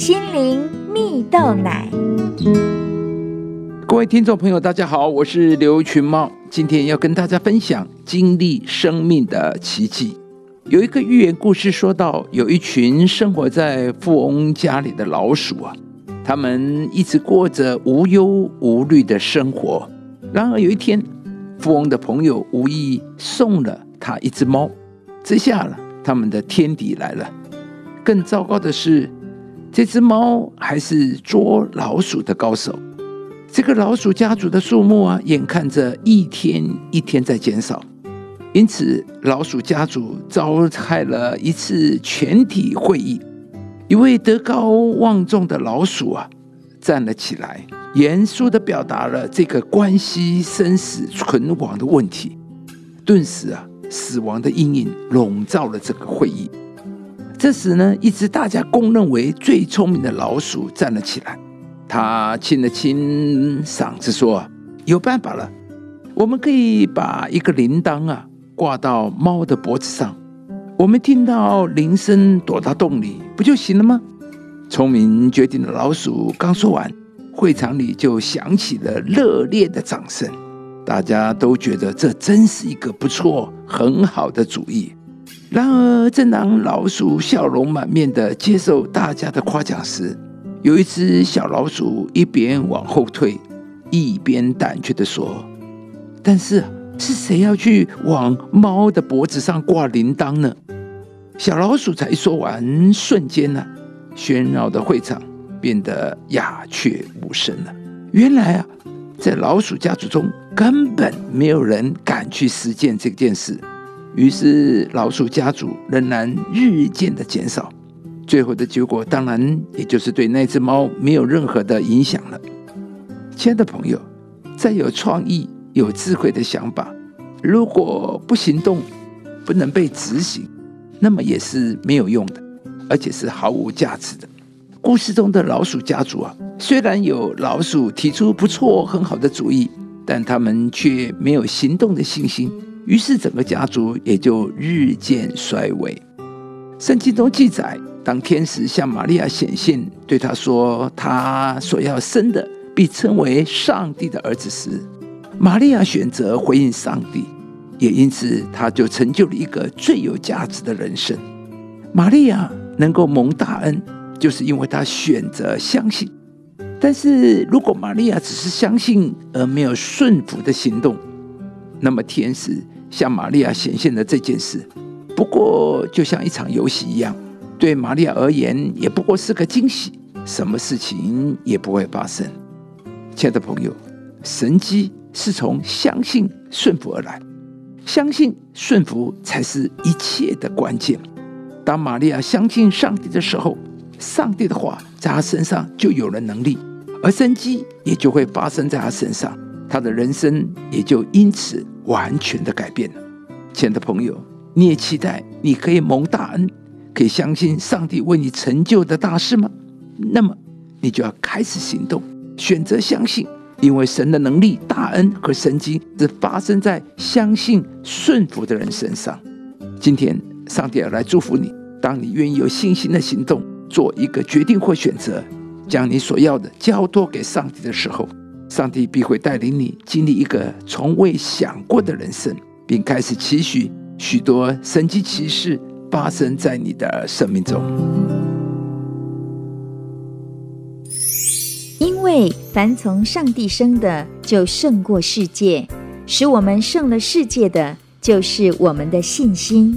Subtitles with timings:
[0.00, 1.86] 心灵蜜豆奶。
[3.86, 10.16] 各位听众朋友，大家好，我是刘群茂，今天要跟大家分享经历生命的奇迹。
[10.70, 15.76] 有一个寓言故事说到，有一群生活在富翁家里的老鼠啊，
[16.24, 19.86] 他们一直过着无忧无虑的生活。
[20.32, 20.98] 然而有一天，
[21.58, 24.70] 富翁的朋友无意送了他一只猫，
[25.22, 27.30] 这下了他们的天敌来了。
[28.02, 29.10] 更糟糕的是，
[29.72, 32.76] 这只猫还是捉老鼠的高手。
[33.52, 37.82] 这个老鼠家族的数目啊，眼看着一天一天在减少，
[38.52, 43.20] 因此老鼠家族召开了一次全体会议。
[43.88, 46.28] 一位德高望重的老鼠啊，
[46.80, 47.64] 站了起来，
[47.94, 52.36] 严肃的表达了这个关系生死存亡的问题。
[53.04, 56.48] 顿时啊，死亡的阴影笼罩了这个会议。
[57.40, 61.38] 这时呢，一只大家公认为最聪明的老鼠站了起来。
[61.88, 64.46] 他清了清嗓子说
[64.84, 65.50] ：“有办法了，
[66.14, 70.14] 我们可以把一个铃铛啊挂到猫的脖子上，
[70.78, 73.98] 我们听到铃声躲到洞里不就行了吗？”
[74.68, 76.92] 聪明绝顶的老鼠刚说完，
[77.32, 80.28] 会场里就响起了热烈的掌声，
[80.84, 84.92] 大家都觉得这真是一个不错、很好的主意。
[85.50, 90.16] 然而，正当老鼠笑容满面的接受大家的夸奖时，
[90.62, 93.36] 有一只小老鼠一边往后退，
[93.90, 95.44] 一边胆怯的说
[96.22, 96.62] ：“但是
[96.98, 100.54] 是谁要去往猫的脖子上挂铃铛呢？”
[101.36, 103.66] 小老鼠才说完，瞬间呢，
[104.14, 105.20] 喧闹的会场
[105.60, 107.74] 变得鸦雀无声了。
[108.12, 108.66] 原来啊，
[109.18, 113.58] 在老鼠家族中根本没有人敢去实践这件事，
[114.16, 117.72] 于是老鼠家族仍然日渐的减少。
[118.26, 122.40] 最后的结果，当然也就是对那只猫没有任何的影响了。
[123.34, 124.00] 亲爱的朋友，
[124.56, 126.94] 再有创意、有智慧的想法，
[127.42, 128.78] 如果不行动，
[129.44, 130.48] 不能被执行，
[131.00, 132.42] 那么也是没有用的，
[132.88, 134.28] 而且是毫无价值的。
[134.80, 139.68] 故事中的老鼠家族啊，虽然有老鼠提出不错、很好的主意，
[140.06, 142.50] 但他们却没有行动的信心，
[142.86, 145.96] 于是整个家族也就日渐衰微。
[146.78, 147.78] 圣经中记载。
[148.02, 154.70] 当天使向玛利亚显现，对她说：“她所要生的必称为上帝的儿子时，
[155.38, 157.26] 玛利亚选择回应上帝，
[157.78, 161.14] 也因此她就成就了一个最有价值的人生。
[161.92, 163.80] 玛利亚能够蒙大恩，
[164.18, 166.10] 就是因为她选择相信。
[166.80, 170.96] 但是如果玛利亚只是相信而没有顺服的行动，
[171.80, 174.64] 那么天使向玛利亚显现的这件事，
[175.16, 177.14] 不过就像一场游戏一样。”
[177.58, 179.92] 对玛利亚而言，也不过是个惊喜，
[180.24, 182.26] 什么事情也不会发生。
[183.14, 183.70] 亲爱的朋友，
[184.22, 187.20] 神机是从相信顺服而来，
[187.84, 190.98] 相信顺服才是一切的关键。
[191.62, 193.58] 当玛利亚相信上帝的时候，
[193.98, 196.56] 上帝的话在她身上就有了能力，
[197.02, 199.36] 而神机也就会发生在她身上，
[199.70, 203.00] 他的人生也就因此完全的改变了。
[203.52, 204.20] 亲爱的朋友，
[204.52, 206.50] 你也期待你可以蒙大恩。
[206.92, 209.48] 可以相信上帝为你成就的大事吗？
[209.96, 210.36] 那么
[210.80, 212.02] 你就要开始行动，
[212.36, 213.24] 选择相信，
[213.60, 219.18] 因为神的能力、大恩和神迹只发生在相信、顺服的人身上。
[219.78, 221.54] 今天，上帝要来祝福你。
[221.80, 225.22] 当你愿意有信心的行动，做一个决定或选择，
[225.68, 228.06] 将你所要的交托给上帝的时候，
[228.50, 235.58] 上帝必会带领你经历一个从未想过的人生，并开始期许许多神迹奇事。
[235.90, 237.60] 发生在你的生命中，
[241.80, 245.66] 因为凡从上帝生的，就胜过世界；
[246.06, 249.76] 使我们胜了世界的，就是我们的信心。